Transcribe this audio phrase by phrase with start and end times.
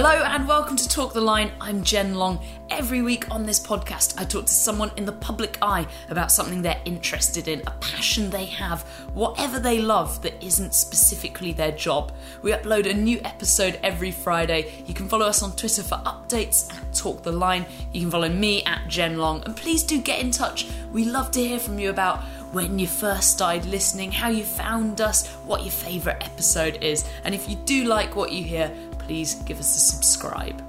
[0.00, 1.50] Hello and welcome to Talk the Line.
[1.60, 2.38] I'm Jen Long.
[2.70, 6.62] Every week on this podcast, I talk to someone in the public eye about something
[6.62, 12.12] they're interested in, a passion they have, whatever they love that isn't specifically their job.
[12.42, 14.84] We upload a new episode every Friday.
[14.86, 17.66] You can follow us on Twitter for updates at Talk the Line.
[17.92, 19.42] You can follow me at Jen Long.
[19.46, 20.68] And please do get in touch.
[20.92, 25.00] We love to hear from you about when you first started listening, how you found
[25.00, 27.04] us, what your favourite episode is.
[27.24, 28.72] And if you do like what you hear,
[29.08, 30.62] please give us a subscribe.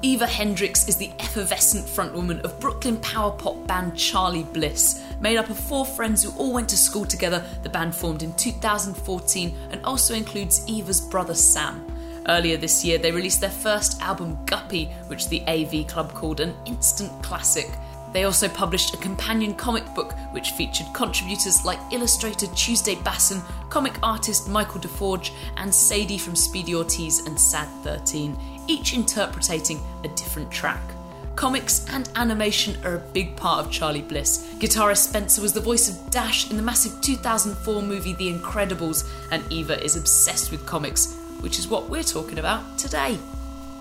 [0.00, 5.04] Eva Hendricks is the effervescent frontwoman of Brooklyn power pop band Charly Bliss.
[5.20, 8.32] Made up of four friends who all went to school together, the band formed in
[8.32, 11.86] 2014 and also includes Eva's brother Sam.
[12.26, 16.54] Earlier this year, they released their first album, Guppy, which the AV Club called an
[16.64, 17.68] instant classic.
[18.12, 23.94] They also published a companion comic book which featured contributors like illustrator Tuesday Bassen, comic
[24.02, 28.36] artist Michael DeForge, and Sadie from Speedy Ortiz and Sad 13,
[28.68, 30.82] each interpreting a different track.
[31.36, 34.54] Comics and animation are a big part of Charly Bliss.
[34.58, 39.42] Guitarist Spencer was the voice of Dash in the massive 2004 movie The Incredibles, and
[39.50, 43.18] Eva is obsessed with comics, which is what we're talking about today.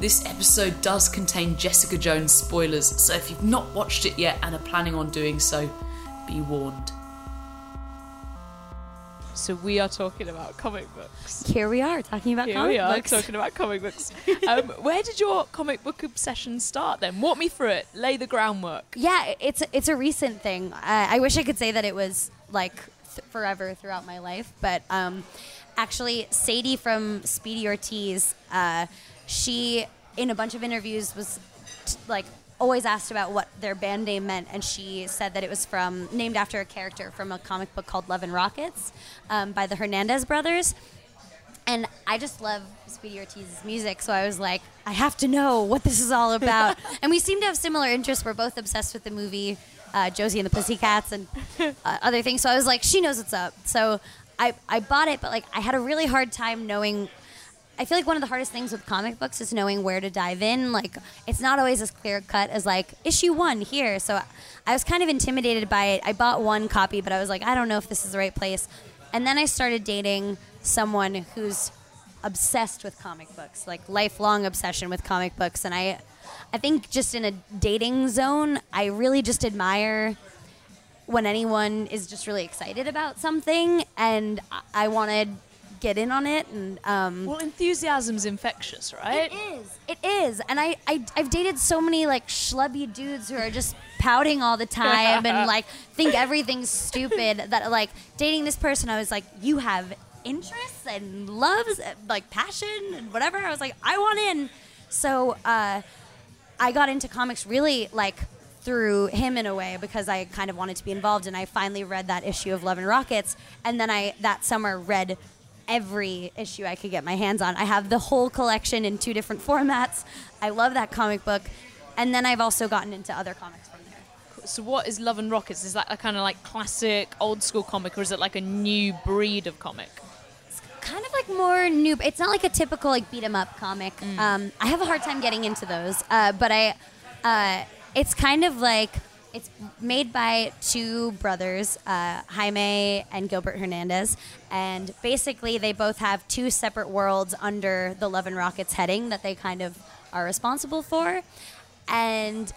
[0.02, 4.56] This episode does contain Jessica Jones spoilers, so if you've not watched it yet and
[4.56, 5.70] are planning on doing so,
[6.28, 6.92] be warned.
[9.36, 11.44] So we are talking about comic books.
[11.46, 13.12] Here we are talking about Here comic we are books.
[13.12, 14.12] talking about comic books.
[14.48, 17.22] um, where did your comic book obsession start then?
[17.22, 17.88] Walk me through it.
[17.94, 18.86] Lay the groundwork.
[18.96, 20.74] yeah, it's it's a recent thing.
[20.74, 22.74] Uh, I wish I could say that it was like
[23.14, 25.24] th- forever throughout my life, but um,
[25.78, 28.88] actually, Sadie from Speedy Ortiz, uh,
[29.32, 29.86] she
[30.18, 31.40] in a bunch of interviews was
[31.86, 32.26] t- like
[32.60, 36.08] always asked about what their band name meant, and she said that it was from
[36.12, 38.92] named after a character from a comic book called Love and Rockets
[39.30, 40.76] um, by the Hernandez brothers.
[41.66, 45.64] And I just love Speedy Ortiz's music, so I was like, I have to know
[45.64, 46.78] what this is all about.
[47.02, 48.26] and we seem to have similar interests.
[48.26, 49.58] We're both obsessed with the movie
[49.94, 51.28] uh, Josie and the Pussycats and
[51.60, 52.42] uh, other things.
[52.42, 53.54] So I was like, she knows what's up.
[53.66, 54.00] So
[54.40, 57.10] I, I bought it, but like I had a really hard time knowing.
[57.82, 60.12] I feel like one of the hardest things with comic books is knowing where to
[60.12, 60.72] dive in.
[60.72, 63.98] Like it's not always as clear cut as like issue one here.
[63.98, 64.22] So
[64.68, 66.02] I was kind of intimidated by it.
[66.06, 68.20] I bought one copy, but I was like, I don't know if this is the
[68.20, 68.68] right place.
[69.14, 71.72] And then I started dating someone who's
[72.24, 75.66] obsessed with comic books, like lifelong obsession with comic books.
[75.66, 76.02] And I,
[76.54, 80.18] I think just in a dating zone, I really just admire
[81.08, 85.28] when anyone is just really excited about something, and I, I want to
[85.82, 86.48] get in on it.
[86.48, 89.32] And um, Well, enthusiasm's infectious, right?
[89.32, 89.78] it is.
[89.88, 90.42] It is.
[90.48, 94.56] And I, I I've dated so many like schlubby dudes who are just pouting all
[94.58, 99.24] the time and like think everything's stupid that like dating this person I was like
[99.42, 99.94] you have
[100.24, 103.38] interests and loves like passion and whatever.
[103.38, 104.50] I was like I want in.
[104.90, 105.82] So uh
[106.60, 108.16] I got into comics really like
[108.62, 111.46] through him in a way because I kind of wanted to be involved and I
[111.46, 115.18] finally read that issue of Love and Rockets and then I that summer read
[115.72, 117.56] every issue I could get my hands on.
[117.56, 120.04] I have the whole collection in two different formats.
[120.42, 121.44] I love that comic book.
[121.98, 124.48] And then I've also gotten into other comics from there.
[124.48, 125.64] So what is Love and Rockets?
[125.64, 128.42] Is that a kind of like classic old school comic, or is it like a
[128.42, 129.90] new breed of comic?
[130.48, 131.96] It's kind of like more new.
[132.04, 133.94] It's not like a typical like beat 'em up comic.
[134.18, 136.76] Um, I have a hard time getting into those, uh, but I.
[137.24, 138.94] Uh, it's kind of like
[139.34, 139.50] it's
[139.80, 144.18] made by two brothers, uh, Jaime and Gilbert Hernandez,
[144.50, 149.24] and basically they both have two separate worlds under the Love and Rockets heading that
[149.24, 149.78] they kind of
[150.12, 151.22] are responsible for,
[151.88, 152.52] and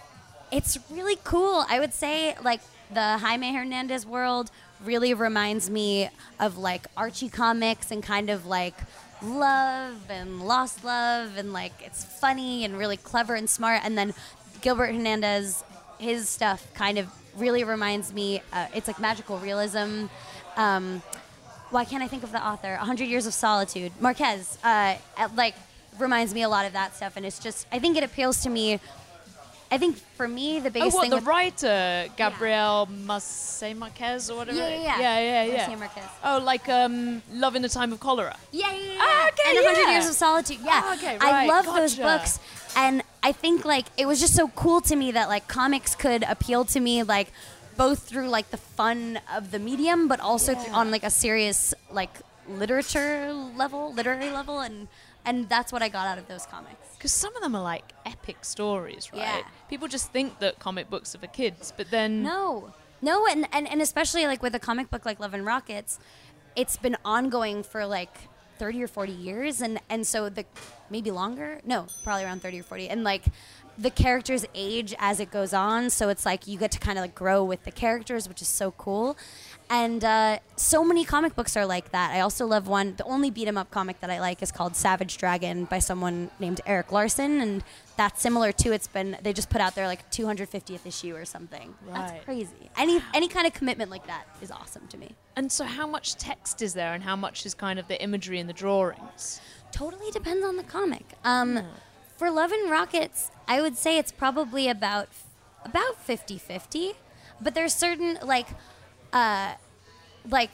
[0.51, 1.65] it's really cool.
[1.69, 2.61] I would say like
[2.93, 4.51] the Jaime Hernandez world
[4.83, 6.09] really reminds me
[6.39, 8.75] of like Archie comics and kind of like
[9.23, 13.81] love and lost love and like it's funny and really clever and smart.
[13.83, 14.13] And then
[14.61, 15.63] Gilbert Hernandez,
[15.99, 17.07] his stuff kind of
[17.37, 18.41] really reminds me.
[18.53, 20.05] Uh, it's like magical realism.
[20.57, 21.01] Um,
[21.71, 22.73] why can't I think of the author?
[22.73, 24.57] A Hundred Years of Solitude, Marquez.
[24.63, 24.95] Uh,
[25.35, 25.55] like
[25.99, 28.49] reminds me a lot of that stuff, and it's just I think it appeals to
[28.49, 28.79] me.
[29.71, 34.37] I think for me the Oh, biggest what thing the writer Gabriel Marce Marquez or
[34.37, 34.57] whatever?
[34.57, 35.75] Yeah, it- yeah, yeah, yeah, yeah.
[35.75, 36.03] Marquez.
[36.23, 38.37] Oh, like um, Love in the Time of Cholera.
[38.51, 38.97] Yeah, yeah, yeah.
[38.99, 39.91] Ah, okay, and A Hundred.
[39.91, 40.59] Years of Solitude.
[40.63, 40.81] Yeah.
[40.83, 42.39] Ah, okay, I right, love those books,
[42.77, 46.21] and I think like it was just so cool to me that like comics could
[46.21, 47.29] appeal to me like
[47.75, 51.73] both through like the fun of the medium, but also th- on like a serious
[51.91, 52.11] like
[52.47, 54.87] literature level, literary level, and
[55.25, 56.85] and that's what I got out of those comics.
[56.97, 59.21] Because some of them are like epic stories, right?
[59.21, 59.41] Yeah.
[59.71, 63.67] People just think that comic books are for kids, but then No, no, and, and
[63.67, 65.97] and especially like with a comic book like Love and Rockets,
[66.55, 68.15] it's been ongoing for like
[68.57, 70.45] thirty or forty years, and and so the
[70.89, 71.59] maybe longer.
[71.65, 72.89] No, probably around 30 or 40.
[72.89, 73.23] And like
[73.77, 77.03] the characters age as it goes on, so it's like you get to kind of
[77.03, 79.17] like grow with the characters, which is so cool.
[79.69, 82.11] And uh, so many comic books are like that.
[82.11, 82.93] I also love one.
[82.97, 86.29] The only beat 'em up comic that I like is called Savage Dragon by someone
[86.39, 87.63] named Erik Larsen, and
[87.97, 88.71] that's similar too.
[88.71, 91.73] It's been they just put out their like 250th issue or something.
[91.87, 91.95] Right.
[91.95, 92.69] That's crazy.
[92.77, 95.15] Any any kind of commitment like that is awesome to me.
[95.35, 98.39] And so, how much text is there, and how much is kind of the imagery
[98.39, 99.41] and the drawings?
[99.71, 101.03] totally depends on the comic.
[101.25, 101.59] Um,
[102.15, 105.09] For Love and Rockets, I would say it's probably about
[105.65, 106.93] about 50-50.
[107.41, 108.47] But there's certain like
[109.15, 109.53] uh,
[110.29, 110.51] like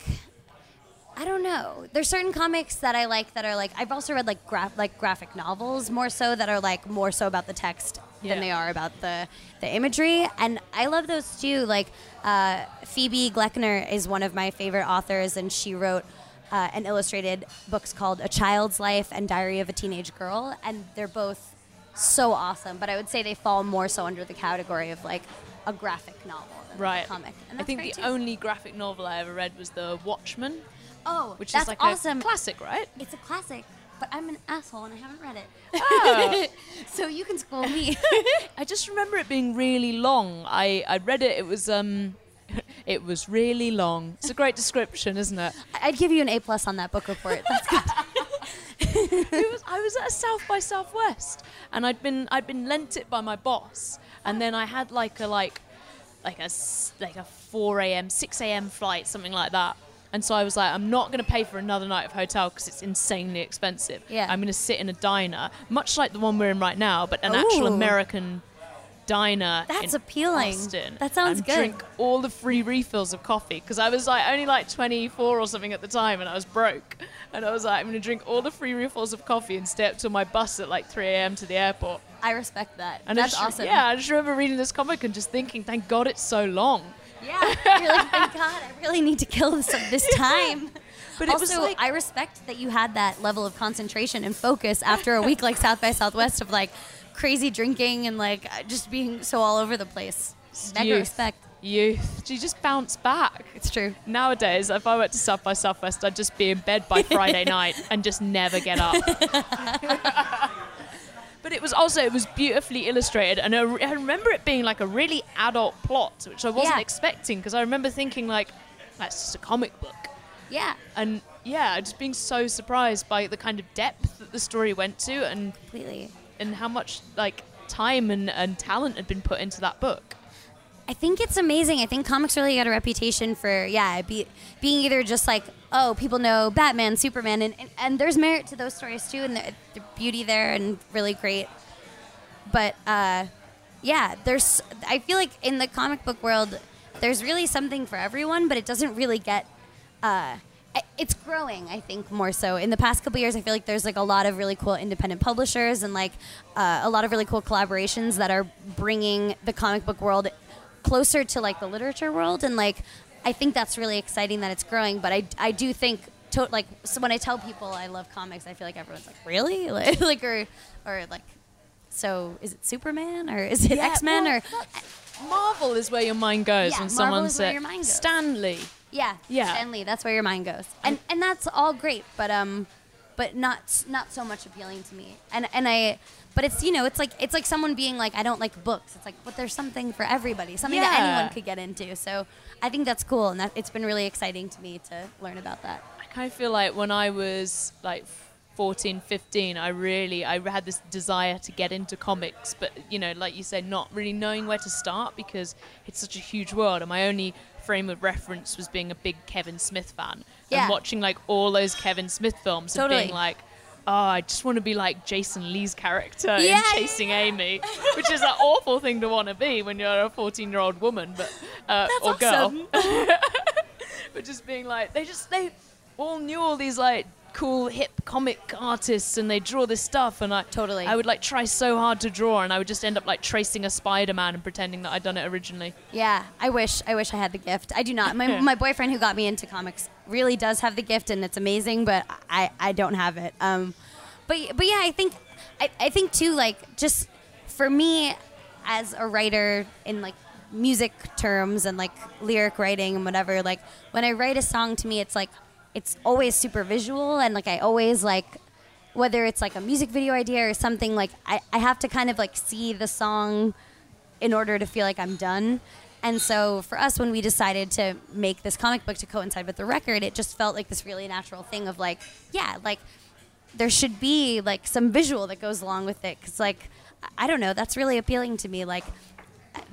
[1.17, 1.87] I don't know.
[1.91, 4.97] There's certain comics that I like that are like I've also read like graph like
[4.97, 8.33] graphic novels more so that are like more so about the text Yeah.
[8.35, 9.27] than they are about the
[9.59, 11.65] the imagery, and I love those too.
[11.65, 11.87] Like
[12.23, 16.05] uh, Phoebe Gloeckner is one of my favorite authors, and she wrote
[16.51, 20.85] uh, and illustrated books called A Child's Life and Diary of a Teenage Girl, and
[20.95, 21.55] they're both
[21.95, 22.77] so awesome.
[22.77, 25.23] But I would say they fall more so under the category of like
[25.67, 27.05] a graphic novel Right.
[27.07, 27.33] comic.
[27.57, 28.01] I think the too.
[28.01, 30.61] only graphic novel I ever read was The Watchmen,
[31.05, 32.19] oh, which that's is like awesome.
[32.19, 32.87] a classic, right?
[32.99, 33.65] It's a classic,
[33.99, 35.45] but I'm an asshole and I haven't read it.
[35.75, 36.47] Oh.
[36.87, 37.97] so you can school me.
[38.57, 40.43] I just remember it being really long.
[40.47, 41.37] I, I read it.
[41.37, 42.15] It was um,
[42.85, 44.17] it was really long.
[44.19, 45.53] It's a great description, isn't it?
[45.81, 47.41] I'd give you an A plus on that book report.
[47.47, 47.81] That's good.
[48.79, 52.97] it was, I was at a South by Southwest, and I'd been I'd been lent
[52.97, 55.61] it by my boss, and then I had like a like
[56.23, 56.49] like a
[56.99, 58.09] like a 4 a.m.
[58.09, 58.69] 6 a.m.
[58.69, 59.75] flight, something like that.
[60.13, 62.49] And so I was like, I'm not going to pay for another night of hotel
[62.49, 64.03] because it's insanely expensive.
[64.09, 64.27] Yeah.
[64.29, 67.05] I'm going to sit in a diner, much like the one we're in right now,
[67.05, 68.41] but an actual American
[69.05, 69.65] diner.
[69.67, 70.49] That's in appealing.
[70.53, 71.49] Austin, That sounds good.
[71.59, 71.77] and good.
[71.77, 75.47] Drink all the free refills of coffee because I was like only like 24 or
[75.47, 76.97] something at the time, and I was broke.
[77.33, 79.65] And I was like, I'm going to drink all the free refills of coffee and
[79.67, 81.35] stay up till my bus at like 3 a.m.
[81.35, 82.01] to the airport.
[82.23, 83.01] I respect that.
[83.05, 83.65] And That's just, awesome.
[83.65, 86.83] Yeah, I just remember reading this comic and just thinking, thank God it's so long.
[87.23, 87.39] Yeah.
[87.79, 90.71] You're like, thank God, I really need to kill this this time.
[91.19, 94.35] But it also, was like, I respect that you had that level of concentration and
[94.35, 96.71] focus after a week like South by Southwest of like
[97.13, 100.33] crazy drinking and like uh, just being so all over the place.
[100.73, 100.99] Mega youth.
[100.99, 101.37] respect.
[101.61, 102.29] youth.
[102.29, 103.45] You just bounce back.
[103.55, 103.93] It's true.
[104.05, 107.43] Nowadays, if I went to South by Southwest, I'd just be in bed by Friday
[107.47, 108.95] night and just never get up.
[111.43, 114.63] but it was also it was beautifully illustrated, and I, re- I remember it being
[114.63, 116.81] like a really adult plot, which I wasn't Yeah.
[116.81, 118.49] expecting because I remember thinking like,
[118.97, 119.95] that's just a comic book,
[120.49, 120.73] Yeah.
[120.95, 124.73] and yeah, I just being so surprised by the kind of depth that the story
[124.73, 126.11] went to, and Completely.
[126.39, 130.15] and how much like time and, and talent had been put into that book.
[130.87, 131.79] I think it's amazing.
[131.79, 134.27] I think comics really got a reputation for yeah, be,
[134.61, 138.55] being either just like oh, people know Batman, Superman, and, and, and there's merit to
[138.55, 141.47] those stories too, and the, the beauty there and really great.
[142.51, 143.27] But uh,
[143.81, 146.59] yeah, there's I feel like in the comic book world,
[146.99, 149.47] there's really something for everyone, but it doesn't really get.
[150.03, 150.37] Uh,
[150.97, 152.55] it's growing, I think, more so.
[152.55, 154.75] In the past couple years, I feel like there's like a lot of really cool
[154.75, 156.13] independent publishers and like
[156.55, 158.45] uh, a lot of really cool collaborations that are
[158.77, 160.29] bringing the comic book world
[160.83, 162.77] closer to like the literature world, and like
[163.25, 164.99] I think that's really exciting that it's growing.
[164.99, 166.01] But I, I do think
[166.31, 169.15] to, like so when I tell people I love comics, I feel like everyone's like
[169.25, 170.47] really like, like or
[170.85, 171.21] or like
[171.89, 176.01] so is it Superman or is it Yeah, X Men well, or Marvel is where
[176.01, 177.85] your mind goes Yeah, when Marvel someone is where said your mind.
[177.85, 178.59] Stan Lee.
[178.91, 179.53] Yeah, Yeah.
[179.53, 179.83] Stan Lee.
[179.83, 182.67] That's where your mind goes, and and that's all great, but um,
[183.15, 185.17] but not not so much appealing to me.
[185.31, 185.99] And and I,
[186.35, 188.95] but it's you know it's like it's like someone being like I don't like books.
[188.95, 191.95] It's like but there's something for everybody, something that anyone could get into.
[191.95, 192.25] So
[192.61, 195.61] I think that's cool, and that it's been really exciting to me to learn about
[195.63, 195.83] that.
[195.99, 198.05] I kind of feel like when I was like
[198.55, 203.13] 14, 15, I really I had this desire to get into comics, but you know,
[203.15, 205.55] like you said, not really knowing where to start because
[205.87, 207.33] it's such a huge world, and my only
[207.63, 210.63] frame of reference was being a big Kevin Smith fan Yeah.
[210.63, 213.37] and watching like all those Kevin Smith films and being like.
[213.91, 217.59] Oh, I just want to be like Jason Lee's character Yeah, in Chasing Amy,
[217.97, 220.79] which is an awful thing to want to be when you're a 14 year old
[220.79, 221.29] woman, but
[221.67, 225.51] uh, or girl but just being like they just they
[225.97, 230.33] all knew all these like cool hip comic artists and they draw this stuff and
[230.33, 230.85] I Totally.
[230.85, 233.21] I would like try so hard to draw and I would just end up like
[233.21, 235.73] tracing a Spider-Man and pretending that I'd done it originally.
[235.91, 237.73] Yeah, I wish I wish I had the gift.
[237.75, 238.15] I do not.
[238.15, 241.37] My my boyfriend who got me into comics really does have the gift, and it's
[241.37, 241.85] amazing.
[241.85, 243.33] But I I don't have it.
[243.41, 243.73] Um,
[244.27, 245.13] but but yeah, I think
[245.59, 247.07] I I think too like just
[247.47, 248.15] for me
[248.65, 250.15] as a writer in like
[250.51, 251.91] music terms and like
[252.21, 253.41] lyric writing and whatever.
[253.41, 255.29] Like when I write a song, to me, it's like
[255.73, 258.25] it's always super visual and like I always like
[258.93, 262.09] whether it's like a music video idea or something like I, I have to kind
[262.09, 263.53] of like see the song
[264.19, 265.61] in order to feel like I'm done.
[266.03, 269.55] And so for us, when we decided to make this comic book to coincide with
[269.57, 271.99] the record, it just felt like this really natural thing of like,
[272.31, 272.79] yeah, like
[273.55, 276.19] there should be like some visual that goes along with it.
[276.21, 276.69] Cause like,
[277.17, 278.65] I- don't know, that's really appealing to me.
[278.65, 278.85] Like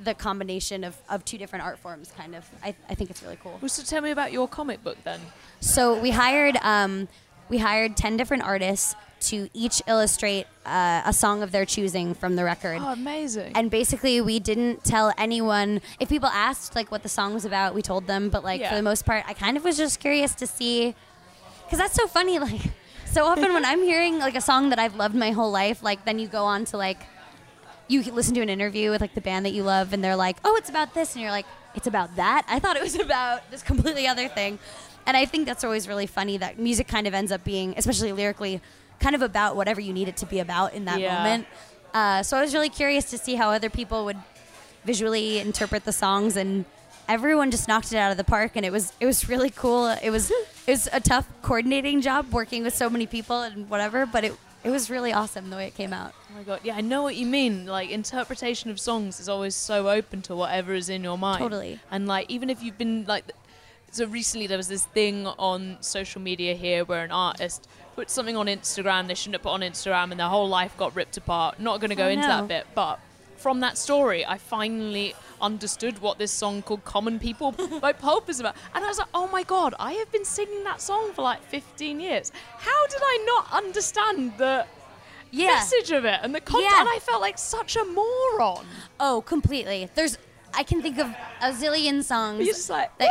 [0.03, 2.47] the combination of, of two different art forms, kind of.
[2.63, 3.57] I, I think it's really cool.
[3.61, 5.21] Well, so tell me about your comic book then.
[5.61, 7.07] So we hired um,
[7.49, 12.35] we hired ten different artists to each illustrate uh, a song of their choosing from
[12.35, 12.79] the record.
[12.81, 13.51] Oh, amazing.
[13.55, 15.81] And basically, we didn't tell anyone.
[15.99, 18.29] If people asked like what the song was about, we told them.
[18.29, 18.69] But like Yeah.
[18.69, 20.95] for the most part, I kind of was just curious to see,
[21.65, 22.39] because that's so funny.
[22.49, 22.61] Like
[23.05, 26.05] so often when I'm hearing like a song that I've loved my whole life, like
[26.05, 26.99] then you go on to like
[27.87, 30.37] you listen to an interview with like the band that you love, and they're like,
[30.45, 33.49] "Oh, it's about this," and you're like, "It's about that." I thought it was about
[33.49, 34.59] this completely other thing,
[35.07, 38.11] and I think that's always really funny that music kind of ends up being, especially
[38.11, 38.61] lyrically,
[38.99, 41.15] kind of about whatever you need it to be about in that Yeah.
[41.17, 41.47] moment.
[41.93, 44.17] Uh, so I was really curious to see how other people would
[44.85, 46.65] visually interpret the songs, and
[47.07, 49.87] everyone just knocked it out of the park, and it was it was really cool.
[50.01, 50.29] It was
[50.67, 54.33] it was a tough coordinating job working with so many people and whatever, but it
[54.63, 56.13] it was really awesome the way it came out.
[56.31, 57.65] Oh my god, yeah, I know what you mean.
[57.65, 61.39] Like interpretation of songs is always so open to whatever is in your mind.
[61.39, 61.79] Totally.
[61.89, 63.31] And like even if you've been like
[63.91, 67.67] so recently there was this thing on social media here where an artist
[67.99, 70.95] put something on Instagram they shouldn't have put on Instagram and their whole life got
[70.95, 71.59] ripped apart.
[71.59, 72.97] Not going to go into that bit, but
[73.35, 77.51] from that story, I finally understood what this song called "Common People"
[77.81, 80.63] by Pulp is about, and I was like, "Oh my god, I have been singing
[80.63, 82.31] that song for like 15 years.
[82.57, 84.65] How did I not understand the
[85.31, 85.47] Yeah.
[85.47, 86.71] message of it and the content.
[86.71, 86.79] Yeah.
[86.79, 88.65] And I felt like such a moron.
[88.99, 89.89] Oh, completely.
[89.93, 90.17] There's
[90.53, 91.07] I can think of
[91.41, 92.39] a zillion songs.
[92.39, 93.07] You're just like, you're,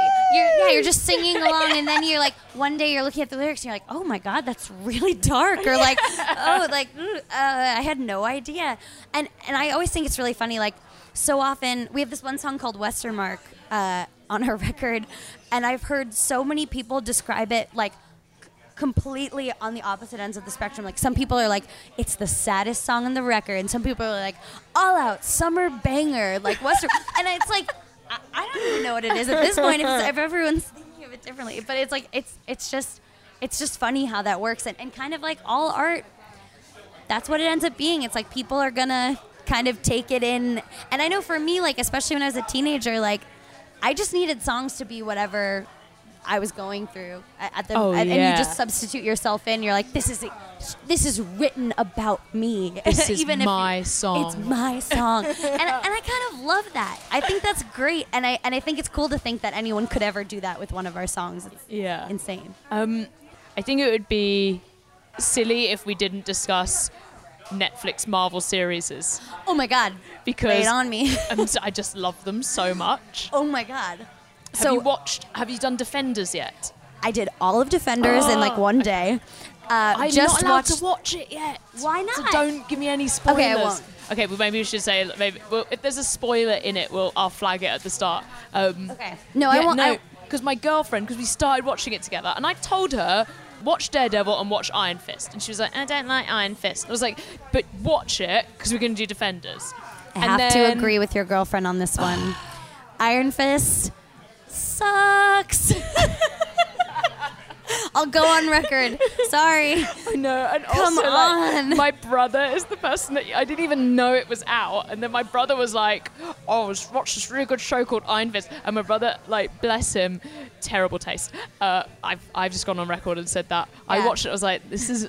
[0.58, 3.36] yeah, you're just singing along, and then you're like, one day you're looking at the
[3.36, 7.18] lyrics, and you're like, oh my god, that's really dark, or like, oh, like, uh,
[7.30, 8.78] I had no idea.
[9.14, 10.74] And and I always think it's really funny, like,
[11.14, 13.38] so often we have this one song called Westermarck
[13.70, 15.06] uh, on our record,
[15.50, 17.92] and I've heard so many people describe it like
[18.78, 20.84] completely on the opposite ends of the spectrum.
[20.84, 21.64] Like some people are like,
[21.96, 24.36] it's the saddest song on the record, and some people are like,
[24.74, 26.90] all out summer banger, like Western.
[27.18, 27.70] and it's like,
[28.10, 29.82] I, I don't even know what it is at this point.
[29.82, 33.00] If, if everyone's thinking of it differently, but it's like it's it's just
[33.40, 36.04] it's just funny how that works, and, and kind of like all art.
[37.08, 38.02] That's what it ends up being.
[38.02, 41.60] It's like people are gonna kind of take it in, and I know for me,
[41.60, 43.22] like especially when I was a teenager, like
[43.82, 45.66] I just needed songs to be whatever
[46.28, 49.62] I was going through at the, Oh, and, and you just substitute yourself in.
[49.62, 50.24] You're like, this is
[50.86, 52.80] this is written about me.
[52.84, 54.26] This is Even if my you- song.
[54.26, 57.00] It's my song, and, and I kind of love that.
[57.10, 59.86] I think that's great, and I and I think it's cool to think that anyone
[59.86, 61.46] could ever do that with one of our songs.
[61.46, 62.06] It's Yeah.
[62.08, 62.54] insane.
[62.70, 63.06] Um,
[63.56, 64.60] I think it would be
[65.18, 66.90] silly if we didn't discuss
[67.50, 69.92] Netflix Marvel series Oh my god,
[70.24, 71.16] because on me.
[71.62, 73.30] I just love them so much.
[73.32, 74.06] oh my god.
[74.58, 75.24] Have So you watched?
[75.34, 76.72] Have you done Defenders yet?
[77.02, 79.20] I did all of Defenders in like one day.
[79.70, 80.78] Uh, I'm just not allowed watched.
[80.78, 81.60] to watch it yet.
[81.80, 82.14] Why not?
[82.16, 83.38] So don't give me any spoilers.
[83.38, 83.82] Okay, I won't.
[84.10, 87.12] Okay, well maybe we should say maybe well, if there's a spoiler in it, we'll
[87.14, 88.24] I'll flag it at the start.
[88.54, 89.14] Um, Okay.
[89.34, 89.76] No, I won't.
[89.76, 93.26] No, because my girlfriend, because we started watching it together, and I told her
[93.62, 96.86] watch Daredevil and watch Iron Fist, and she was like, I don't like Iron Fist.
[96.86, 97.18] I was like,
[97.52, 99.74] but watch it because we're going to do Defenders.
[100.14, 102.34] I And have to agree with your girlfriend on this one.
[103.00, 103.92] Iron Fist
[104.78, 105.74] sucks.
[107.94, 108.98] I'll go on record.
[109.28, 109.84] Sorry.
[110.14, 111.76] No, and Come also, like, on.
[111.76, 115.10] my brother is the person that I didn't even know it was out, and then
[115.10, 116.10] my brother was like,
[116.46, 119.92] "Oh, I was watched this really good show called Fist," and my brother, like, bless
[119.92, 120.20] him,
[120.60, 121.32] terrible taste.
[121.60, 124.30] Uh, I've I've just gone on record and said that I watched it.
[124.30, 125.08] I was like, "This is."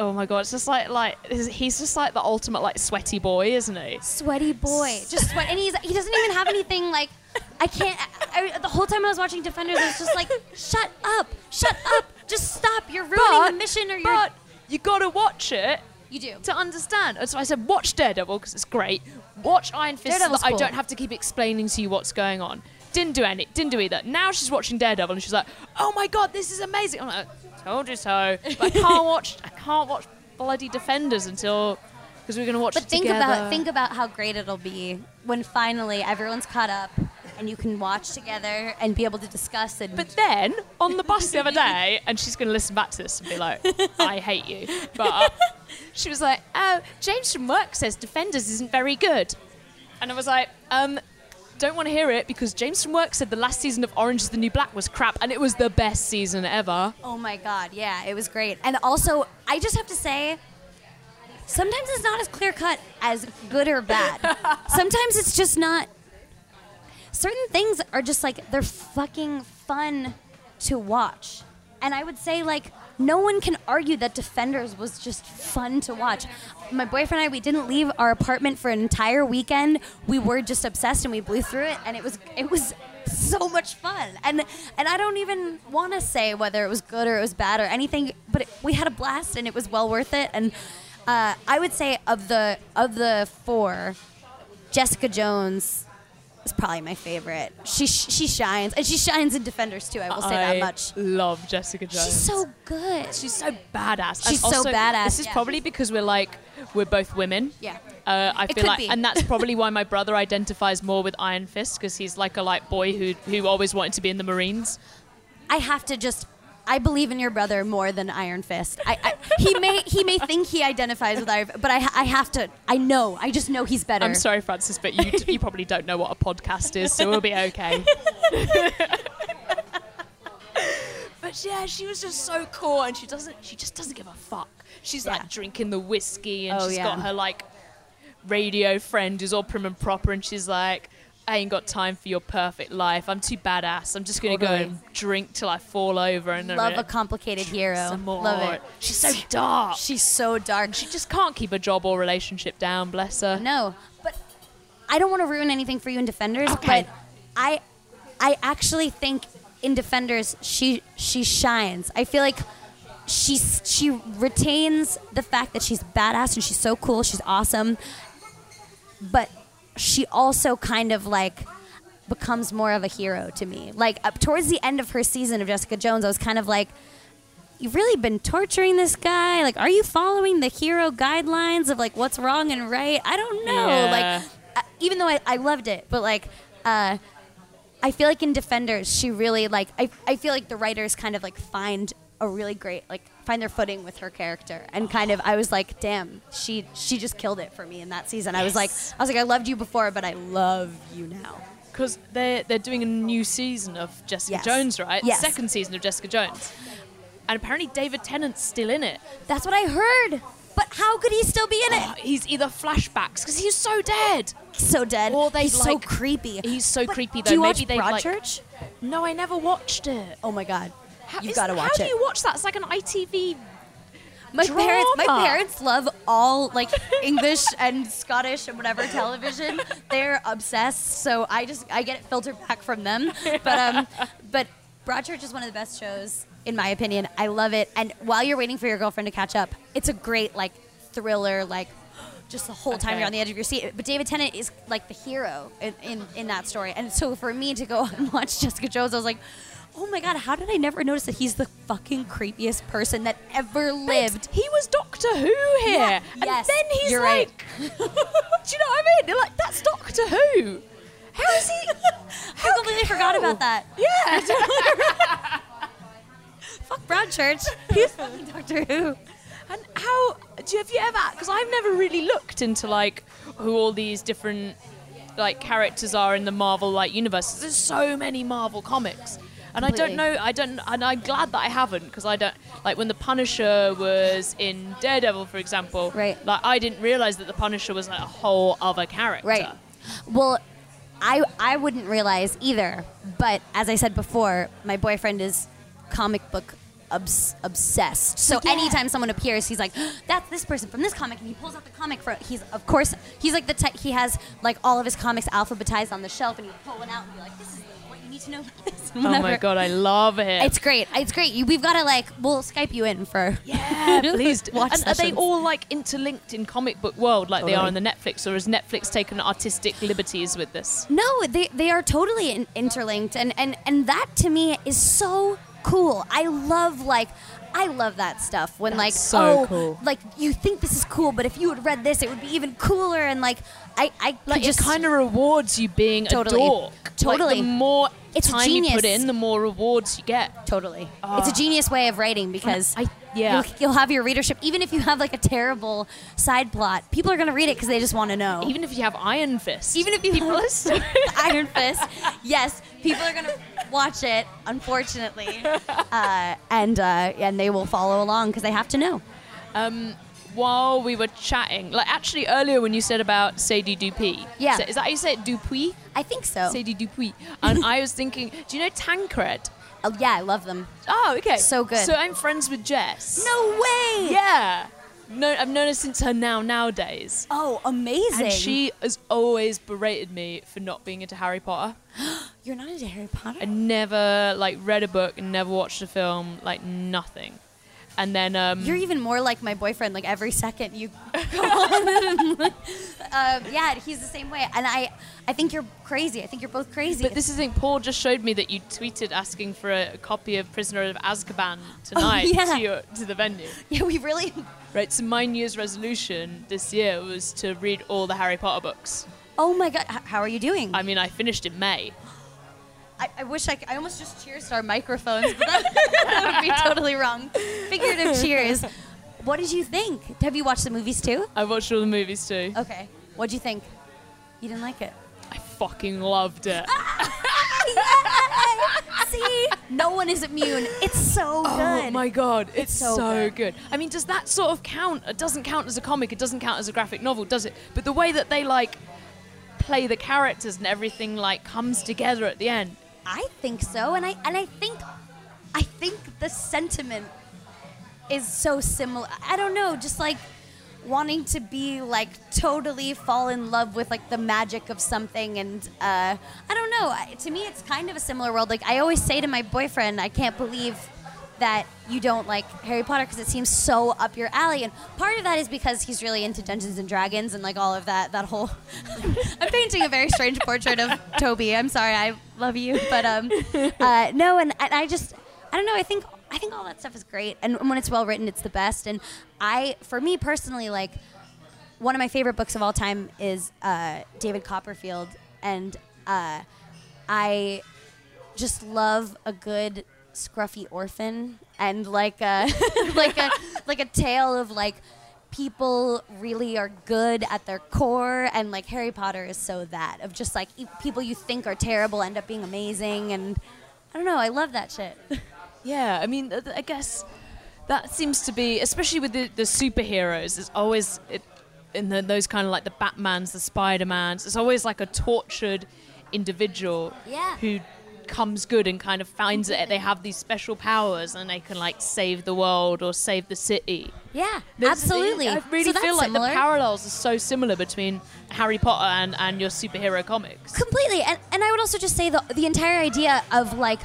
[0.00, 0.40] Oh my god!
[0.40, 3.98] It's just like like he's just like the ultimate like sweaty boy, isn't he?
[4.00, 5.00] Sweaty boy.
[5.08, 5.48] Just sweat.
[5.48, 7.10] And he's, he doesn't even have anything like.
[7.60, 7.98] I can't.
[8.34, 11.26] I, I- the whole time I was watching Defenders, I was just like, shut up.
[11.50, 12.04] Shut up.
[12.26, 12.84] Just stop.
[12.90, 14.04] You're ruining the mission or you're.
[14.04, 14.32] but
[14.68, 16.34] you gotta watch it you do.
[16.42, 17.18] to understand.
[17.28, 19.02] So I said, watch Daredevil because it's great.
[19.42, 22.40] Watch Iron Fist so that I don't have to keep explaining to you what's going
[22.42, 22.62] on.
[22.92, 23.46] Didn't do any.
[23.54, 24.00] Didn't do either.
[24.04, 25.46] Now she's watching Daredevil and she's like,
[25.78, 27.00] oh my god, this is amazing.
[27.02, 27.26] I'm like,
[27.64, 28.36] told you so.
[28.42, 29.36] But I can't watch.
[29.44, 30.04] I can't watch
[30.36, 31.78] bloody Defenders until
[32.20, 32.80] because we're gonna watch it.
[32.80, 33.24] But think together.
[33.24, 36.90] about think about how great it'll be when finally everyone's caught up
[37.38, 39.94] and you can watch together and be able to discuss and.
[39.96, 43.02] But then on the bus the other day, and she's going to listen back to
[43.02, 43.64] this and be like,
[43.98, 44.66] I hate you.
[44.96, 45.32] But
[45.92, 49.34] she was like, Oh, James from work says Defenders isn't very good.
[50.00, 51.00] And I was like, um,
[51.58, 54.22] don't want to hear it because James from work said the last season of Orange
[54.22, 56.94] is the New Black was crap and it was the best season ever.
[57.02, 58.58] Oh my god, yeah, it was great.
[58.62, 60.36] And also, I just have to say,
[61.46, 64.20] sometimes it's not as clear cut as good or bad.
[64.68, 65.88] sometimes it's just not.
[67.18, 70.14] Certain things are just like they're fucking fun
[70.60, 71.42] to watch,
[71.82, 75.94] and I would say like no one can argue that Defenders was just fun to
[75.94, 76.26] watch.
[76.70, 79.80] My boyfriend and I, we didn't leave our apartment for an entire weekend.
[80.06, 82.72] We were just obsessed, and we blew through it, and it was it was
[83.06, 84.10] so much fun.
[84.22, 84.44] And
[84.76, 87.58] and I don't even want to say whether it was good or it was bad
[87.58, 90.30] or anything, but it, we had a blast, and it was well worth it.
[90.32, 90.52] And
[91.08, 93.96] uh, I would say of the of the four,
[94.70, 95.84] Jessica Jones
[96.48, 97.52] is probably my favorite.
[97.64, 100.00] She she shines, and she shines in Defenders too.
[100.00, 100.96] I will say I that much.
[100.96, 102.04] love Jessica Jones.
[102.06, 103.06] She's so good.
[103.14, 104.28] She's so badass.
[104.28, 105.32] She's And so badass, This is yeah.
[105.32, 106.36] probably because we're like
[106.74, 107.52] we're both women.
[107.60, 107.78] Yeah.
[108.06, 108.88] Uh, I It feel like, be.
[108.88, 112.42] and that's probably why my brother identifies more with Iron Fist because he's like a
[112.42, 114.78] like boy who who always wanted to be in the Marines.
[115.50, 116.26] I have to just.
[116.68, 118.80] I believe in your brother more than Iron Fist.
[118.86, 122.04] I, I, he may he may think he identifies with Iron, Fist, but I I
[122.04, 122.48] have to.
[122.68, 123.16] I know.
[123.20, 124.04] I just know he's better.
[124.04, 127.20] I'm sorry, Francis, but you you probably don't know what a podcast is, so we'll
[127.20, 127.82] be okay.
[131.20, 134.12] but yeah, she was just so cool, and she doesn't she just doesn't give a
[134.14, 134.48] fuck.
[134.82, 135.12] She's Yeah.
[135.12, 136.84] like drinking the whiskey, and Oh, she's yeah.
[136.84, 137.44] got her like
[138.26, 140.90] radio friend who's all prim and proper, and she's like.
[141.28, 143.06] I ain't got time for your perfect life.
[143.06, 143.94] I'm too badass.
[143.94, 144.58] I'm just gonna Totally.
[144.64, 147.76] go and drink till I fall over and Love a complicated hero.
[147.90, 148.22] some more.
[148.22, 148.62] Love it.
[148.78, 149.76] She's so dark.
[149.76, 150.74] She's so dark.
[150.74, 152.90] She just can't keep a job or relationship down.
[152.90, 153.38] Bless her.
[153.38, 154.16] No, but
[154.88, 156.50] I don't want to ruin anything for you in Defenders.
[156.50, 156.86] Okay.
[156.86, 156.94] But
[157.36, 157.60] I,
[158.18, 159.24] I actually think
[159.60, 161.90] in Defenders she she shines.
[161.94, 162.38] I feel like
[163.06, 167.02] she's she retains the fact that she's badass and she's so cool.
[167.02, 167.76] She's awesome,
[169.02, 169.28] but
[169.78, 171.46] she also kind of like
[172.08, 173.72] becomes more of a hero to me.
[173.74, 176.46] Like up towards the end of her season of Jessica Jones, I was kind of
[176.48, 176.68] like.
[177.60, 179.42] You've really been torturing this guy.
[179.42, 183.00] Like, are you following the hero guidelines of like what's wrong and right?
[183.04, 183.66] I don't know.
[183.66, 183.90] Yeah.
[183.90, 184.22] Like,
[184.54, 186.28] uh, even though I, I loved it, but like,
[186.64, 186.98] uh,
[187.82, 189.70] I feel like in Defenders, she really like.
[189.76, 193.40] I, I feel like the writers kind of like find a really great like find
[193.40, 197.16] their footing with her character, and kind of I was like, damn, she she just
[197.18, 198.34] killed it for me in that season.
[198.34, 201.40] I was like, I was like, I loved you before, but I love you now.
[201.70, 204.44] because they're they're doing a new season of Jessica Yes.
[204.44, 205.02] Jones, right?
[205.04, 205.20] Yes.
[205.20, 206.52] Second season of Jessica Jones,
[207.28, 209.00] and apparently David Tennant's still in it.
[209.26, 210.20] That's what I heard.
[210.56, 211.98] But how could he still be in Oh, it?
[211.98, 214.32] he's either flashbacks because he's so dead.
[214.52, 215.12] so dead.
[215.12, 216.40] Or they He's so creepy.
[216.42, 217.34] He's so But creepy Do though.
[217.36, 218.02] you Maybe watch they've like.
[218.02, 218.40] Broadchurch?
[218.82, 220.18] No, I never watched it.
[220.24, 220.72] Oh my god,
[221.08, 221.88] How, you've got to watch how it.
[221.88, 222.34] How do you watch that?
[222.34, 223.36] It's like an ITV.
[224.34, 226.68] My parents, my parents love all like
[227.02, 229.58] English and Scottish and whatever television.
[229.90, 233.10] They're obsessed, so I just I get it filtered back from them.
[233.42, 233.86] But um,
[234.30, 234.46] but
[234.86, 237.08] Broadchurch is one of the best shows in my opinion.
[237.16, 239.94] I love it, and while you're waiting for your girlfriend to catch up, it's a
[239.94, 240.52] great like
[240.92, 241.68] thriller like.
[242.28, 242.98] Just the whole time Okay.
[242.98, 243.72] you're on the edge of your seat.
[243.74, 246.74] But David Tennant is like the hero in, in, in that story.
[246.76, 249.16] And so for me to go and watch Jessica Jones, I was like,
[249.76, 253.16] oh my God, how did I never notice that he's the fucking creepiest person that
[253.32, 254.28] ever lived?
[254.32, 255.24] He was Doctor Who
[255.64, 257.28] here, Yeah, and yes, then he's you're right.
[257.28, 259.06] like, do you know what I mean?
[259.06, 260.62] They're like, that's Doctor Who.
[261.12, 261.70] How is he?
[262.44, 263.66] I completely forgot about that.
[263.78, 264.20] Yeah.
[266.64, 267.46] Fuck Broadchurch.
[267.72, 268.96] He's fucking Doctor Who.
[269.50, 270.98] And how do you have you ever?
[271.12, 273.04] Because I've never really looked into like
[273.36, 274.56] who all these different
[275.16, 277.32] like characters are in the Marvel like universe.
[277.40, 279.18] There's so many Marvel comics,
[279.54, 280.16] and I don't know.
[280.20, 282.34] I don't, and I'm glad that I haven't because I don't
[282.64, 285.90] like when the Punisher was in Daredevil, for example.
[285.94, 286.16] Right.
[286.26, 289.26] Like I didn't realize that the Punisher was like a whole other character.
[289.28, 289.48] Right.
[290.06, 290.38] Well,
[291.00, 292.84] I I wouldn't realize either.
[293.18, 295.46] But as I said before, my boyfriend is
[295.90, 296.54] comic book
[296.90, 298.18] obs- obsessed.
[298.18, 298.52] So Yeah.
[298.52, 299.72] anytime someone appears, he's like,
[300.06, 302.14] "That's this person from this comic," and he pulls out the comic for.
[302.14, 303.76] He's of course he's like the type.
[303.78, 306.90] He has like all of his comics alphabetized on the shelf, and he'll pull one
[306.90, 307.60] out and be like, "This is
[308.18, 308.92] need to know." About this.
[308.96, 310.42] Oh my god, I love it.
[310.42, 310.88] It's great.
[310.94, 311.32] It's great.
[311.32, 314.42] You, we've got to like, we'll Skype you in for Yeah, please.
[314.52, 317.74] Watch and are they all like interlinked in comic book world, like they are in
[317.74, 320.86] the Netflix, or has Netflix taken artistic liberties with this?
[320.90, 325.38] No, they they are totally in, interlinked, and and and that to me is so
[325.62, 326.04] cool.
[326.10, 327.08] I love like.
[327.54, 329.80] I love that stuff when like so oh cool.
[329.82, 332.28] like you think this is cool but if you had read this it would be
[332.28, 333.38] even cooler and like
[333.76, 336.42] I I Like just it kind of rewards you being Totally.
[336.44, 336.72] a dork.
[336.72, 337.36] Like, Totally.
[337.36, 340.46] the more It's time you put in, the more rewards you get.
[340.46, 341.34] totally it's a ah.
[341.34, 342.86] genius way of writing because I-
[343.18, 343.34] yeah.
[343.34, 347.10] you'll, you'll have your readership even if you have like a terrible side plot people
[347.10, 349.38] are gonna read it because they just want to know Even if you have Iron
[349.38, 349.76] Fist.
[349.76, 350.82] even if you people have are
[351.16, 351.82] Iron Fist,
[352.22, 353.34] yes, people are gonna
[353.70, 354.26] watch it.
[354.46, 355.42] Unfortunately,
[355.92, 359.02] uh, and uh, and they will follow along because they have to know.
[359.54, 359.94] Um,
[360.34, 364.24] while we were chatting, like actually earlier when you said about Sadie Dupuis.
[364.38, 364.60] Yeah.
[364.60, 365.24] Is that how you say it?
[365.24, 365.74] Dupuis?
[365.96, 366.50] I think so.
[366.52, 367.12] Sadie Dupuis.
[367.42, 369.50] And I was thinking, do you know Tancred?
[369.84, 370.66] Oh, yeah, I love them.
[370.88, 371.36] Oh, okay.
[371.36, 371.78] So good.
[371.78, 373.24] So I'm friends with Jess.
[373.24, 374.08] No way.
[374.10, 374.66] Yeah.
[375.10, 377.26] No, I've known her since her now nowadays.
[377.30, 378.26] Oh, amazing.
[378.26, 381.76] And she has always berated me for not being into Harry Potter.
[382.44, 383.38] You're not into Harry Potter?
[383.40, 387.38] I never like read a book and never watched a film, like nothing.
[387.98, 389.92] And then um You're even more like my boyfriend.
[389.92, 390.94] Like every second you go
[391.42, 392.52] on it and like,
[393.12, 394.46] um, yeah, he's the same way.
[394.54, 394.90] And I,
[395.26, 396.22] I think you're crazy.
[396.22, 397.02] I think you're both crazy.
[397.02, 397.52] But this is the thing.
[397.52, 401.58] Paul just showed me that you tweeted asking for a, copy of Prisoner of Azkaban
[401.84, 402.44] tonight Oh, yeah.
[402.54, 403.48] to, your, to the venue.
[403.68, 404.32] yeah, we really.
[404.74, 404.92] Right.
[404.92, 409.06] So my New Year's resolution this year was to read all the Harry Potter books.
[409.38, 410.70] Oh my god, H- how are you doing?
[410.74, 411.92] I mean, I finished in May.
[413.00, 415.62] I, I wish I, c- I almost just cheers to our microphones, but that,
[416.04, 417.30] that would be totally wrong.
[417.68, 418.64] Figurative cheers.
[419.24, 420.20] What did you think?
[420.22, 421.26] Have you watched the movies too?
[421.36, 422.52] I watched all the movies too.
[422.56, 422.88] Okay.
[423.16, 423.62] What'd you think?
[424.40, 424.92] You didn't like it?
[425.30, 426.64] I fucking loved it.
[429.08, 430.66] See, no one is immune.
[430.82, 431.86] It's so oh good.
[431.86, 433.36] Oh my god, it's, so so, good.
[433.36, 433.54] good.
[433.70, 435.02] I mean, does that sort of count?
[435.06, 436.12] It doesn't count as a comic.
[436.12, 437.54] It doesn't count as a graphic novel, does it?
[437.74, 438.76] But the way that they like
[439.58, 442.76] play the characters and everything like comes together at the end.
[443.10, 444.78] I think so, and I and I think
[445.54, 447.06] I think the sentiment
[448.10, 449.08] is so similar.
[449.26, 450.18] I don't know, just like
[450.86, 455.68] wanting to be like totally fall in love with like the magic of something and
[455.80, 456.16] uh,
[456.50, 456.94] I don't know.
[457.18, 458.50] To me, it's kind of a similar world.
[458.50, 460.76] Like I always say to my boyfriend, I can't believe
[461.38, 464.64] that you don't like Harry Potter because it seems so up your alley.
[464.64, 467.74] And part of that is because he's really into Dungeons and Dragons and like all
[467.74, 468.12] of that.
[468.12, 468.50] That whole
[469.40, 471.54] I'm painting a very strange portrait of Toby.
[471.54, 473.30] I'm sorry, I love you, but um,
[473.80, 475.14] uh, no, and, and I just
[475.52, 475.74] I don't know.
[475.74, 478.42] I think I think all that stuff is great, and when it's well written, it's
[478.42, 478.86] the best.
[478.86, 479.00] And
[479.40, 480.92] I, for me personally, like
[481.78, 485.08] one of my favorite books of all time is uh, David Copperfield,
[485.42, 486.40] and uh,
[487.08, 487.62] I
[488.36, 489.84] just love a good
[490.18, 492.48] scruffy orphan and like a
[492.94, 493.30] like a
[493.66, 494.76] like a tale of like
[495.30, 500.12] people really are good at their core and like Harry Potter is so that of
[500.12, 500.48] just like
[500.80, 503.38] people you think are terrible end up being amazing and
[503.94, 504.96] I don't know I love that shit.
[505.64, 507.04] Yeah, I mean, I guess
[507.66, 511.20] that seems to be, especially with the, the superheroes, it's always it,
[511.74, 514.24] in the, those kind of like the Batmans, the Spider Mans.
[514.24, 515.66] It's always like a tortured
[516.12, 517.36] individual Yeah.
[517.38, 517.58] who
[518.08, 521.58] comes good and kind of finds that they have these special powers and they can
[521.58, 523.92] like save the world or save the city.
[524.12, 525.28] Yeah, There's- absolutely.
[525.28, 526.28] I really So feel like similar.
[526.28, 530.52] the parallels are so similar between Harry Potter and, and your superhero comics.
[530.52, 533.80] completely and, and i would also just say the, the entire idea of like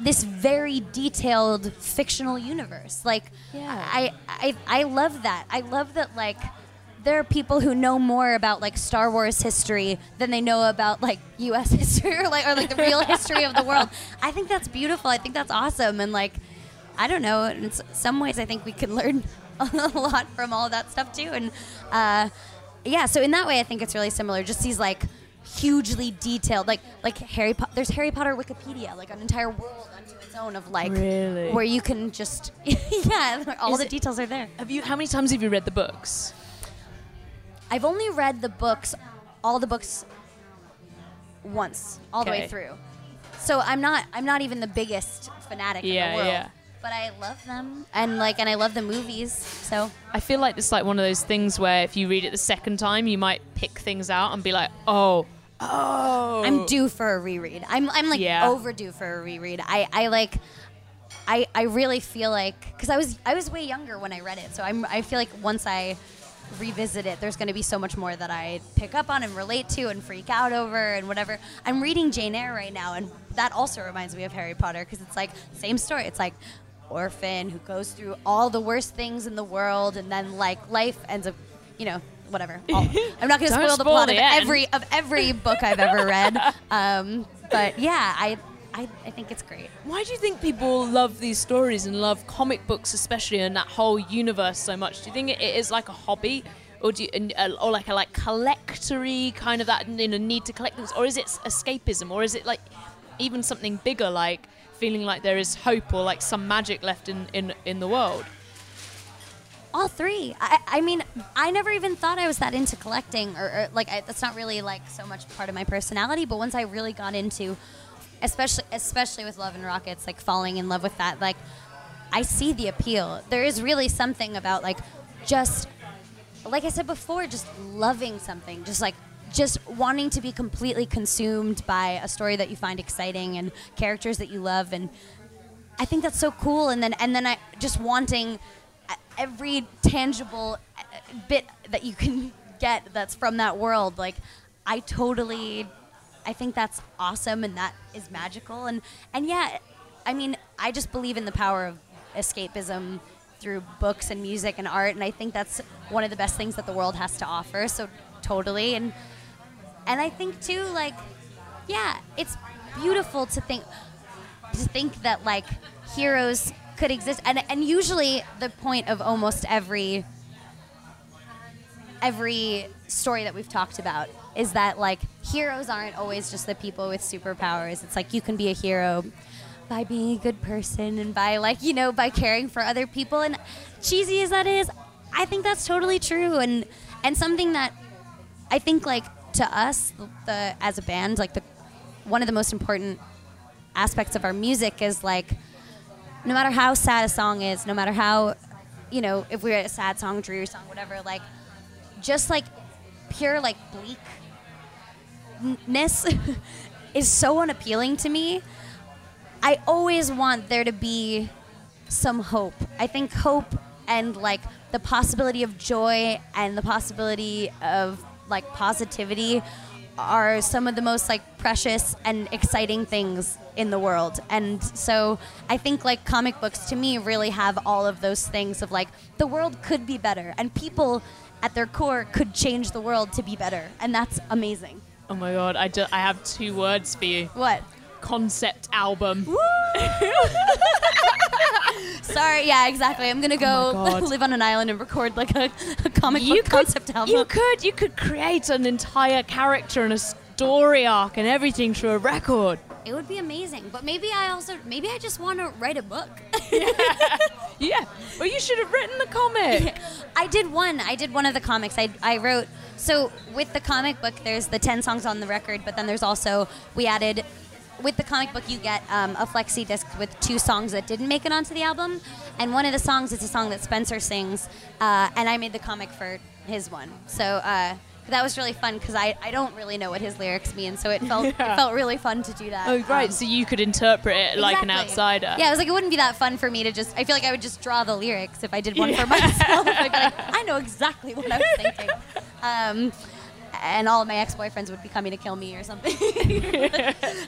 [0.00, 3.86] this very detailed fictional universe like Yeah.
[4.00, 6.38] I, I i love that i love that like
[7.04, 11.02] there are people who know more about like Star Wars history than they know about
[11.02, 11.70] like U.S.
[11.82, 13.88] history or like or like the real history of the world.
[14.22, 15.10] I think that's beautiful.
[15.10, 16.00] I think that's awesome.
[16.00, 16.34] And like,
[16.96, 17.44] I don't know.
[17.44, 19.24] In some ways, I think we can learn
[19.60, 21.30] a lot from all of that stuff too.
[21.32, 21.50] And
[21.90, 22.28] uh,
[22.84, 24.42] yeah, so in that way, I think it's really similar.
[24.42, 25.04] Just these like
[25.56, 27.54] hugely detailed, like like Harry.
[27.54, 27.72] Potter.
[27.74, 31.50] there's Harry Potter Wikipedia, like an entire world unto its own of like Really?
[31.50, 34.48] where you can just yeah, all Is the details are there.
[34.58, 34.82] Have you?
[34.82, 36.32] How many times have you read the books?
[37.72, 38.94] I've only read the books,
[39.42, 40.04] all the books,
[41.42, 42.48] once, all the way Okay.
[42.48, 42.76] through.
[43.38, 46.28] So I'm not, I'm not even the biggest fanatic in Yeah, the world.
[46.28, 46.48] yeah.
[46.82, 49.32] But I love them, and like, and I love the movies.
[49.32, 52.32] So I feel like it's like one of those things where if you read it
[52.32, 55.24] the second time, you might pick things out and be like, oh,
[55.60, 56.42] oh.
[56.44, 57.64] I'm due for a reread.
[57.70, 58.50] I'm, I'm like Yeah.
[58.50, 59.62] overdue for a reread.
[59.64, 60.34] I, I like,
[61.26, 64.36] I, I really feel like because I was, I was way younger when I read
[64.36, 64.54] it.
[64.54, 65.96] So I'm, I feel like once I
[66.58, 69.34] revisit it, there's going to be so much more that I pick up on and
[69.36, 71.38] relate to and freak out over and whatever.
[71.64, 75.00] I'm reading Jane Eyre right now, and that also reminds me of Harry Potter because
[75.00, 76.04] it's like same story.
[76.04, 76.34] It's like
[76.90, 80.98] orphan who goes through all the worst things in the world, and then like life
[81.08, 81.34] ends up,
[81.78, 82.00] you know.
[82.30, 82.62] Whatever.
[82.72, 82.88] All-
[83.20, 84.42] I'm not going to spoil the plot the of end.
[84.42, 86.38] every of every book I've ever read.
[86.70, 88.38] Um, but yeah, I,
[88.74, 89.68] I I think it's great.
[89.84, 93.66] Why do you think people love these stories and love comic books, especially in that
[93.66, 95.02] whole universe so much?
[95.02, 96.44] Do you think it is like a hobby,
[96.80, 100.44] or do you, uh, or like a like collectory kind of that you know need
[100.46, 102.60] to collect things, or is it escapism, or is it like
[103.18, 107.28] even something bigger, like feeling like there is hope or like some magic left in
[107.32, 108.24] in, in the world?
[109.74, 110.36] All three.
[110.38, 111.02] I, I mean,
[111.34, 114.34] I never even thought I was that into collecting, or, or like I, that's not
[114.36, 116.26] really like so much part of my personality.
[116.26, 117.56] But once I really got into,
[118.22, 121.36] especially especially with Love and Rockets, like falling in love with that, like
[122.12, 123.22] I see the appeal.
[123.30, 124.78] There is really something about like
[125.26, 125.68] just
[126.44, 128.94] like I said before, just loving something, just like
[129.32, 134.18] just wanting to be completely consumed by a story that you find exciting and characters
[134.18, 134.90] that you love and
[135.78, 138.38] I think that's so cool and then and then I just wanting
[139.16, 140.82] every tangible uh,
[141.28, 144.14] bit that you can get that's from that world like
[144.66, 145.66] I totally
[146.24, 148.66] I think that's awesome and that is magical.
[148.66, 148.82] And
[149.12, 149.58] and yeah
[150.06, 151.78] I mean I just believe in the power of
[152.14, 153.00] escapism
[153.40, 154.94] through books and music and art.
[154.94, 157.66] And I think that's one of the best things that the world has to offer.
[157.68, 157.88] So
[158.22, 158.74] totally.
[158.74, 158.92] And
[159.86, 160.94] and I think too like
[161.68, 162.36] yeah it's
[162.80, 163.64] beautiful to think
[164.52, 165.46] to think that like
[165.94, 167.20] heroes could exist.
[167.24, 170.04] And and usually the point of almost every
[172.00, 176.88] every story that we've talked about is that like heroes aren't always just the people
[176.88, 177.84] with superpowers.
[177.84, 179.04] It's like you can be a hero
[179.68, 183.20] by being a good person and by like you know by caring for other people.
[183.20, 183.38] And
[183.82, 184.70] cheesy as that is
[185.14, 186.38] i think that's totally true.
[186.38, 186.64] And
[187.04, 187.72] and something that
[188.50, 189.92] i think like to us
[190.26, 191.42] the as a band like the
[192.04, 192.98] one of the most important
[193.74, 195.26] aspects of our music is like
[196.24, 198.34] no matter how sad a song is no matter how
[198.90, 201.22] you know if we're a sad song dreary song whatever like
[202.02, 202.44] just like
[203.10, 203.56] pure like
[205.42, 206.06] bleakness
[206.94, 208.42] is so unappealing to me
[209.44, 211.28] I always want there to be
[211.88, 212.54] some hope.
[212.78, 219.42] I think hope and like the possibility of joy and the possibility of like positivity
[219.98, 224.20] are some of the most like precious and exciting things in the world.
[224.30, 228.62] And so I think like comic books to me really have all of those things
[228.62, 231.02] of like the world could be better and people
[231.42, 233.68] at their core could change the world to be better.
[233.80, 234.80] And that's amazing.
[235.12, 237.26] Oh my god, I, ju- I have two words for you.
[237.34, 237.62] What?
[238.00, 239.26] Concept album.
[242.00, 243.10] Sorry, yeah, exactly.
[243.10, 244.02] I'm gonna Oh go God.
[244.04, 245.50] live on an island and record like a,
[245.84, 247.14] a comic you book concept album.
[247.14, 251.90] You could, you could create an entire character and a story arc and everything through
[251.90, 252.58] a record.
[252.84, 253.70] It would be amazing.
[253.72, 256.08] But maybe I also maybe I just want to write a book.
[256.50, 256.70] Yeah.
[257.58, 257.84] yeah.
[258.18, 259.76] Well, you should have written the comic.
[260.16, 260.80] I did one.
[260.80, 261.78] I did one of the comics.
[261.78, 264.14] I, I wrote so with the comic book.
[264.24, 267.24] There's the ten songs on the record, but then there's also we added
[267.82, 271.08] with the comic book you get um, a flexi disc with two songs that didn't
[271.08, 272.00] make it onto the album,
[272.38, 274.48] and one of the songs is a song that Spencer sings,
[274.80, 276.90] uh, and I made the comic for his one.
[277.06, 277.24] So.
[277.24, 277.76] Uh,
[278.08, 280.90] that was really fun because I, I don't really know what his lyrics mean, so
[280.90, 282.68] it felt it felt really fun to do that.
[282.68, 283.06] Oh, right.
[283.06, 285.34] Um, so you could interpret it like an outsider.
[285.38, 286.96] Yeah, it was like it wouldn't be that fun for me to just.
[286.96, 289.66] I feel like I would just draw the lyrics if I did one for myself.
[289.66, 291.90] I'd be like, I know exactly what I was thinking.
[292.42, 292.92] Um,
[293.62, 295.92] and all of my ex-boyfriends would be coming to kill me or something.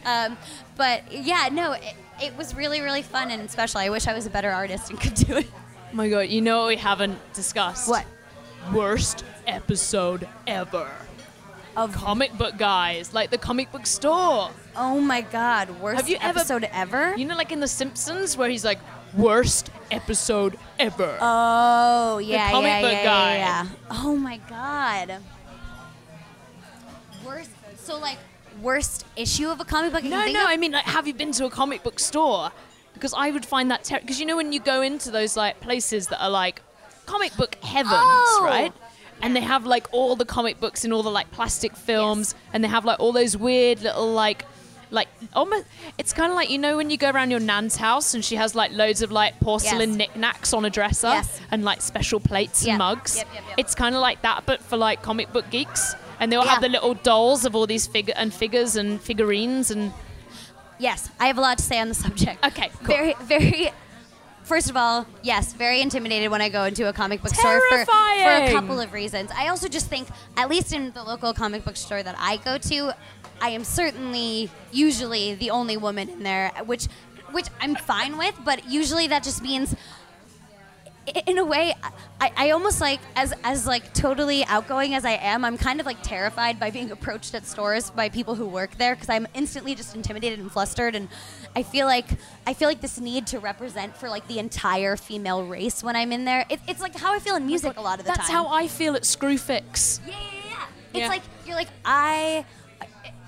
[0.05, 0.37] um,
[0.77, 3.81] but yeah, no, it, it was really really fun and special.
[3.81, 5.47] I wish I was a better artist and could do it.
[5.93, 7.89] Oh my god, you know what we haven't discussed?
[7.89, 8.05] What?
[8.73, 10.89] Worst episode ever.
[11.77, 14.51] Of Comic book guys, like the comic book store.
[14.77, 17.17] oh my god, worst Have you episode ever?
[17.17, 18.79] You know, like in The Simpsons, where he's like,
[19.17, 21.19] worst episode ever.
[21.21, 23.35] Oh yeah, comic yeah, book yeah, guy.
[23.39, 23.71] yeah, yeah.
[23.91, 25.19] Oh my god.
[27.27, 27.51] Worst.
[27.77, 28.19] So like
[28.63, 30.05] worst issue of a comic book.
[30.05, 30.47] No, no, of?
[30.49, 32.51] I mean, like, have you been to a comic book store?
[32.93, 34.07] Because I would find that terrible.
[34.07, 36.63] Because you know, when you go into those like places that are like
[37.07, 38.43] comic book heavens, Oh!
[38.45, 38.73] right?
[39.23, 42.63] And they have like all the comic books and all the like plastic films, and
[42.63, 44.45] they have like all those weird little like.
[44.91, 45.65] Like almost,
[45.99, 48.37] it's kind of like you know when you go around your nan's house and she
[48.37, 49.99] has like loads of like porcelain Yes.
[49.99, 51.41] knickknacks on a dresser Yes.
[51.51, 52.75] and like special plates Yeah.
[52.75, 53.17] and mugs.
[53.17, 53.55] Yep, yep, yep.
[53.59, 56.61] It's kind of like that, but for like comic book geeks, and they all have
[56.61, 59.93] the little dolls of all these figure and figures and figurines and
[60.79, 62.45] Yes, I have a lot to say on the subject.
[62.47, 62.87] Okay, cool.
[62.95, 63.73] Very, very.
[64.45, 67.85] First of all, yes, very intimidated when I go into a comic book store for,
[67.87, 69.31] for a couple of reasons.
[69.35, 72.59] I also just think, at least in the local comic book store that I go
[72.59, 72.93] to,
[73.41, 76.89] I am certainly usually the only woman in there, which,
[77.33, 78.35] which I'm fine with.
[78.45, 79.75] But usually that just means
[81.27, 81.75] in a way
[82.21, 85.87] I, I almost like as as like totally outgoing as i am i'm kind of
[85.87, 89.75] like terrified by being approached at stores by people who work there because i'm instantly
[89.75, 91.09] just intimidated and flustered and
[91.55, 92.07] i feel like
[92.47, 96.11] i feel like this need to represent for like the entire female race when i'm
[96.13, 98.27] in there it, it's like how i feel in music a lot of the That's
[98.29, 100.01] time That's how I feel at Screwfix.
[100.07, 100.67] yeah, yeah, yeah.
[100.91, 101.09] It's Yeah.
[101.09, 102.45] like you're like I,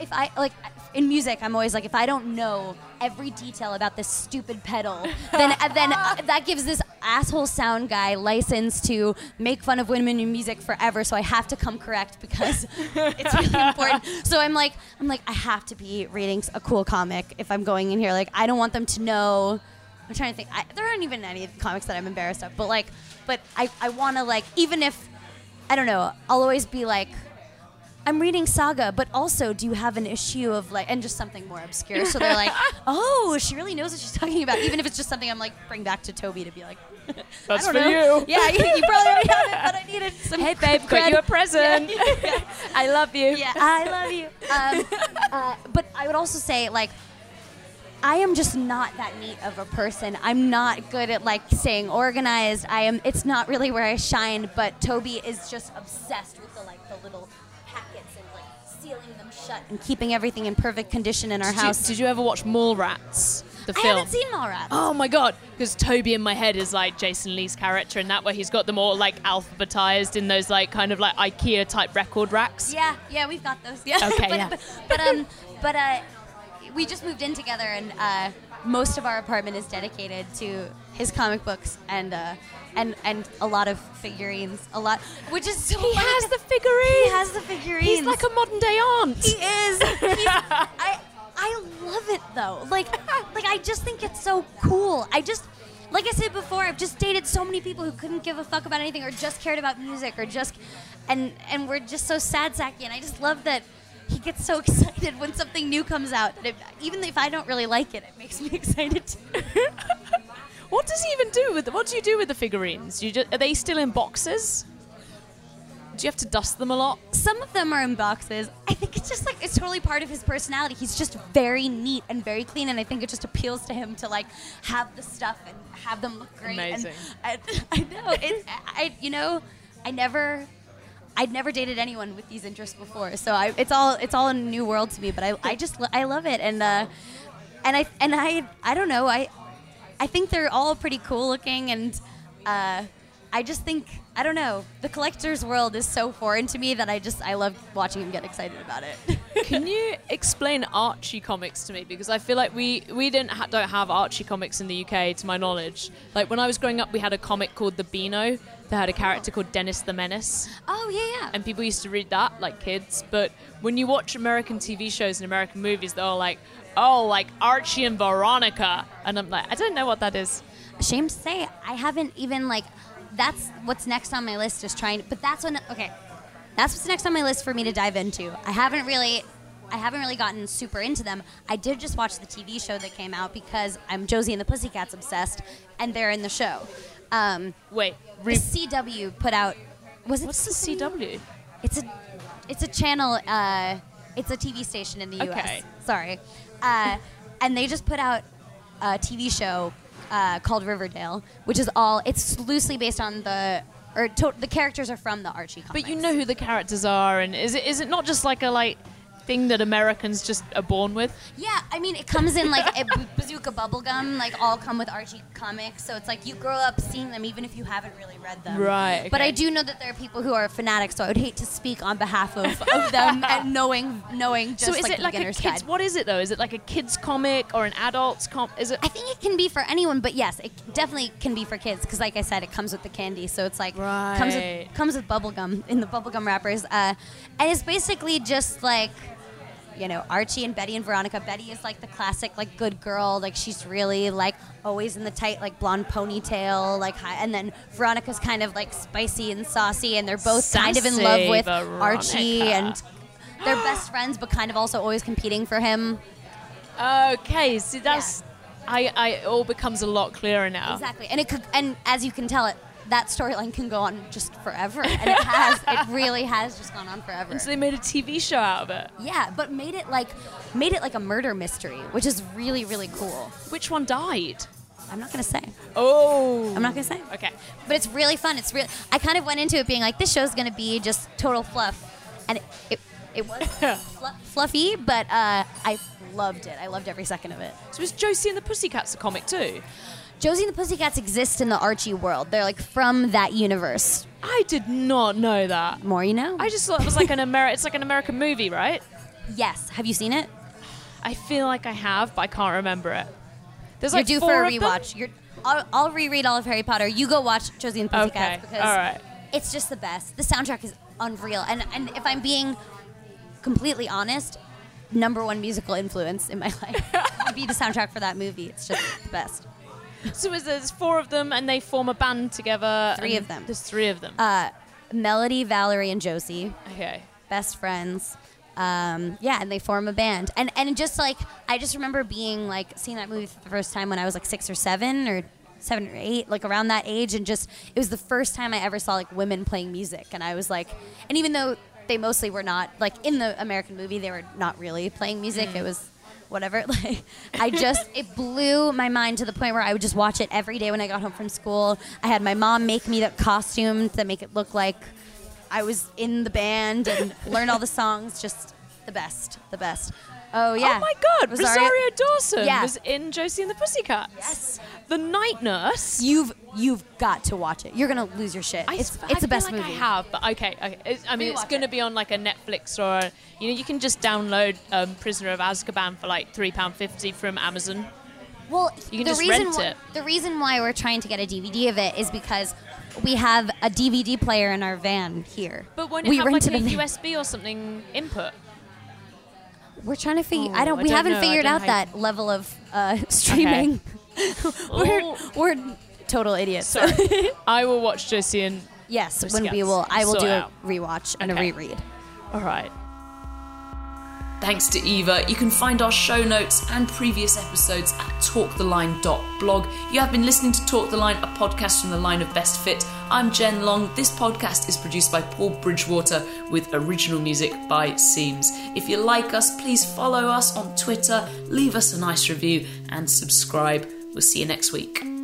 [0.00, 0.52] if I like
[0.94, 5.02] in music, I'm always like if I don't know every detail about this stupid pedal,
[5.32, 10.32] then then that gives this asshole sound guy license to make fun of women in
[10.32, 11.04] music forever.
[11.04, 14.04] So I have to come correct because it's really important.
[14.24, 17.64] So I'm like I'm like I have to be reading a cool comic if I'm
[17.64, 18.12] going in here.
[18.12, 19.60] Like I don't want them to know
[20.08, 20.48] I'm trying to think.
[20.52, 22.86] I, there aren't even any comics that I'm embarrassed of, but like,
[23.26, 25.08] but I, I want to like, even if,
[25.68, 27.08] I don't know, I'll always be like,
[28.06, 31.46] I'm reading Saga, but also, do you have an issue of like, and just something
[31.48, 32.04] more obscure?
[32.06, 32.52] So they're like,
[32.86, 35.52] oh, she really knows what she's talking about, even if it's just something I'm like,
[35.66, 36.78] bring back to Toby to be like,
[37.48, 38.18] That's I don't for know.
[38.18, 38.24] you.
[38.28, 40.40] Yeah, you, you probably already have it, but I needed some.
[40.40, 41.90] Hey babe, got you a present.
[41.90, 42.40] Yeah, yeah.
[42.74, 43.26] I love you.
[43.36, 44.26] Yeah, I love you.
[44.50, 45.00] Um,
[45.32, 46.90] uh, but I would also say, like,
[48.02, 50.16] I am just not that neat of a person.
[50.22, 52.66] I'm not good at like staying organized.
[52.68, 53.00] I am.
[53.04, 54.50] It's not really where I shine.
[54.54, 57.28] But Toby is just obsessed with the like the little
[59.46, 61.86] shut and keeping everything in perfect condition in our Did you, house.
[61.86, 63.42] did you ever watch Mallrats?
[63.66, 63.96] The I film.
[63.98, 64.68] haven't seen Mallrats.
[64.70, 65.34] Oh my god!
[65.52, 68.66] Because Toby in my head is like Jason Lee's character, in that where he's got
[68.66, 72.72] them all like alphabetized in those like kind of like IKEA type record racks.
[72.72, 73.82] Yeah, yeah, we've got those.
[73.84, 73.98] Yeah.
[74.12, 74.48] Okay, but, yeah.
[74.48, 75.26] But, but um,
[75.60, 76.00] but uh,
[76.76, 78.30] we just moved in together, and uh,
[78.66, 82.34] most of our apartment is dedicated to his comic books and uh,
[82.74, 84.68] and and a lot of figurines.
[84.74, 85.00] A lot,
[85.30, 85.78] which is so.
[85.78, 87.04] He has the figurines.
[87.04, 87.86] He has the figurines.
[87.86, 89.16] He's like a modern day aunt.
[89.16, 89.78] He is.
[89.82, 91.00] I
[91.36, 92.66] I love it though.
[92.70, 92.88] Like
[93.34, 95.06] like I just think it's so cool.
[95.12, 95.44] I just
[95.90, 98.66] like I said before, I've just dated so many people who couldn't give a fuck
[98.66, 100.56] about anything or just cared about music or just
[101.08, 103.62] and and we're just so sad sacky and I just love that
[104.08, 106.34] he gets so excited when something new comes out.
[106.36, 109.40] That it, even if I don't really like it, it makes me excited too.
[110.68, 111.72] What does he even do with?
[111.72, 113.02] What do you do with the figurines?
[113.02, 114.64] You just, are they still in boxes?
[115.96, 116.98] Do you have to dust them a lot?
[117.12, 118.50] Some of them are in boxes.
[118.68, 120.74] I think it's just like it's totally part of his personality.
[120.74, 123.94] He's just very neat and very clean, and I think it just appeals to him
[123.96, 124.26] to like
[124.62, 126.58] have the stuff and have them look great.
[126.58, 126.92] and Amazing.
[127.24, 127.38] I,
[127.72, 128.10] I know.
[128.10, 129.40] It, I you know,
[129.86, 130.46] I never.
[131.16, 134.34] I'd never dated anyone with these interests before, so I, it's all it's all a
[134.34, 135.10] new world to me.
[135.10, 136.86] But I, I just I love it, and uh,
[137.64, 139.28] and I and I I don't know I
[139.98, 141.98] I think they're all pretty cool looking, and
[142.44, 142.84] uh,
[143.32, 143.86] I just think
[144.18, 147.34] I don't know the collector's world is so foreign to me that I just I
[147.34, 149.18] love watching him get excited about it.
[149.44, 151.84] Can you explain Archie comics to me?
[151.84, 155.14] Because I feel like we we didn't ha- don't have Archie comics in the UK,
[155.18, 155.90] to my knowledge.
[156.14, 158.38] Like when I was growing up, we had a comic called The Beano
[158.70, 161.30] that had a character called Dennis the Menace, oh yeah, yeah.
[161.34, 163.04] and people used to read that like kids.
[163.10, 166.38] But when you watch American TV shows and American movies, they're all like,
[166.76, 170.42] "Oh, like Archie and Veronica," and I'm like, I don't know what that is.
[170.80, 172.64] Shame to say, I haven't even like.
[173.16, 175.02] That's what's next on my list is trying.
[175.08, 175.90] But that's when okay,
[176.56, 178.36] that's what's next on my list for me to dive into.
[178.44, 179.24] I haven't really.
[179.68, 181.24] I haven't really gotten super into them.
[181.48, 184.44] I did just watch the TV show that came out because I'm Josie and the
[184.44, 185.40] Pussycats obsessed,
[185.80, 186.60] and they're in the show.
[187.10, 189.56] Um, Wait, the CW put out.
[190.06, 191.18] Was it what's the CW?
[191.64, 191.92] It's a
[192.48, 193.18] it's a channel.
[193.26, 193.78] Uh,
[194.14, 195.38] it's a TV station in the U.S.
[195.38, 195.62] Okay.
[195.84, 196.20] Sorry,
[196.62, 196.98] uh,
[197.40, 198.22] and they just put out
[198.80, 199.72] a TV show
[200.10, 202.02] uh, called Riverdale, which is all.
[202.04, 203.62] It's loosely based on the
[203.94, 205.82] or to, the characters are from the Archie comics.
[205.82, 208.42] But you know who the characters are, and is it is it not just like
[208.42, 208.78] a like
[209.26, 211.12] thing that Americans just are born with?
[211.36, 212.84] Yeah, I mean, it comes in like a
[213.16, 215.84] bazooka bubblegum, like all come with Archie comics.
[215.84, 218.60] So it's like you grow up seeing them, even if you haven't really read them.
[218.60, 219.20] Right, But.
[219.26, 221.46] I do know that there are people who are fanatics, so I would hate to
[221.46, 225.02] speak on behalf of, of them and knowing knowing just so is like it the
[225.02, 225.40] like a kids?
[225.40, 225.62] guide.
[225.62, 226.18] What is it though?
[226.20, 228.52] Is it like a kids comic or an adults comp?
[228.58, 228.78] Is it?
[228.82, 231.80] I think it can be for anyone, but yes, it definitely can be for kids
[231.80, 234.66] because, like I said, it comes with the candy, so it's like comes Right.
[234.68, 236.94] with comes with bubblegum in the bubblegum wrappers, uh,
[237.40, 238.90] and it's basically just like
[239.78, 241.20] you know Archie and Betty and Veronica.
[241.20, 244.34] Betty is like the classic like good girl, like she's really like
[244.64, 248.72] always in the tight like blonde ponytail, like high, and then Veronica's kind of like
[248.72, 252.82] spicy and saucy, and they're both kind of in love Sassy with Archie and.
[253.44, 255.98] They're best friends, but kind of also always competing for him.
[256.80, 258.22] Okay, so that's.
[258.66, 260.74] I, I it all becomes a lot clearer now.
[260.74, 262.56] Exactly, and it could, and as you can tell, it
[262.90, 265.60] that storyline can go on just forever, and it has.
[265.66, 267.32] it really has just gone on forever.
[267.32, 268.90] And so they made a TV show out of it.
[269.00, 270.08] yeah, but made it like
[270.54, 273.30] made it like a murder mystery, which is really really cool.
[273.50, 274.44] Which one died?
[274.90, 275.42] I'm not gonna say.
[275.74, 277.00] Oh, I'm not gonna say.
[277.12, 277.30] Okay.
[277.66, 278.38] But it's really fun.
[278.38, 278.66] It's real.
[278.92, 282.22] I kind of went into it being like, this show's gonna be just total fluff,
[282.28, 282.80] and it it,
[283.16, 283.42] it was
[283.98, 285.78] flu- fluffy, but uh, I
[286.14, 286.56] loved it.
[286.60, 287.52] I loved every second of it.
[287.72, 289.60] So is Josie and the Pussycats a comic too?
[290.18, 292.28] Josie and the Pussycats exist in the Archie world.
[292.30, 294.06] They're like from that universe.
[294.22, 295.84] I did not know that.
[295.84, 296.36] More you know.
[296.40, 298.82] I just thought it was like an Ameri- It's like an American movie, right?
[299.34, 299.68] yes.
[299.70, 300.28] Have you seen it?
[301.02, 303.06] I feel like I have, but I can't remember it.
[303.80, 304.96] There's You're due for a rewatch.
[304.96, 305.08] You're,
[305.44, 306.86] I'll, I'll reread all of Harry Potter.
[306.88, 309.00] You go watch Josie and the Pussycats Okay, because all right.
[309.32, 310.16] it's just the best.
[310.16, 312.56] The soundtrack is unreal, and and if I'm being
[313.42, 314.38] completely honest,
[314.90, 316.84] number one musical influence in my life
[317.26, 318.46] would be the soundtrack for that movie.
[318.46, 319.46] It's just the best.
[320.12, 322.94] So there's four of them, and they form a band together.
[322.98, 323.44] Three of them.
[323.46, 324.14] There's three of them.
[324.18, 324.50] Uh,
[324.92, 327.02] Melody, Valerie, and Josie, okay.
[327.28, 328.16] best friends.
[328.56, 330.30] Um, yeah, and they form a band.
[330.36, 333.72] And and just like I just remember being like seeing that movie for the first
[333.72, 335.22] time when I was like six or seven or
[335.58, 338.58] seven or eight, like around that age, and just it was the first time I
[338.58, 340.68] ever saw like women playing music, and I was like,
[341.08, 344.58] and even though they mostly were not like in the American movie, they were not
[344.58, 345.54] really playing music.
[345.54, 345.90] It was
[346.28, 346.64] whatever.
[346.84, 347.02] Like
[347.34, 350.28] I just it blew my mind to the point where I would just watch it
[350.30, 351.78] every day when I got home from school.
[352.02, 354.76] I had my mom make me the costume to make it look like
[355.50, 358.20] I was in the band and learn all the songs.
[358.20, 358.54] Just
[358.84, 359.92] the best, the best.
[360.38, 360.74] Oh yeah.
[360.76, 362.62] Oh my God, Rosario- Rosario, Dawson Yeah.
[362.62, 364.12] was in Josie and the Pussycats.
[364.16, 364.60] Yes.
[364.88, 366.02] The night nurse.
[366.02, 367.74] You've you've got to watch it.
[367.74, 368.64] You're gonna lose your shit.
[368.68, 369.72] I, it's s- it's I the best like movie.
[369.72, 370.78] I have, but okay, okay.
[370.84, 371.70] It's, I mean, it's going to it.
[371.70, 373.10] be on like a Netflix or
[373.40, 377.12] you know, you can just download um, Prisoner of Azkaban for like three pound fifty
[377.12, 377.86] from Amazon.
[378.50, 379.76] Well, You can the just reason rent it.
[379.94, 382.54] the reason why we're trying to get a DVD of it is because
[383.02, 385.66] we have a DVD player in our van here.
[385.74, 386.50] But won't it we have like a.
[386.50, 388.32] USB or something input?
[389.86, 390.50] We're trying to figure.
[390.50, 390.80] Oh, I don't.
[390.80, 391.18] I We don't haven't know.
[391.18, 393.80] I figured out that level of uh, streaming.
[394.70, 395.30] we're Oh.
[395.36, 395.56] we're
[396.08, 396.66] total idiots.
[396.66, 398.60] Sorry, I will watch Josie and.
[398.88, 401.76] yes, when we will, I will do a rewatch and a reread.
[402.32, 402.70] All right.
[404.40, 405.24] Thanks to Eva.
[405.28, 409.66] You can find our show notes and previous episodes at talktheline.blog.
[409.90, 412.60] You have been listening to Talk the Line, a podcast from the line of Best
[412.60, 412.84] Fit.
[413.10, 413.90] I'm Jen Long.
[413.94, 418.50] This podcast is produced by Paul Bridgewater with original music by Seams.
[418.74, 423.10] If you like us, please follow us on Twitter, leave us a nice review, and
[423.10, 423.88] subscribe.
[424.12, 425.15] We'll see you next week.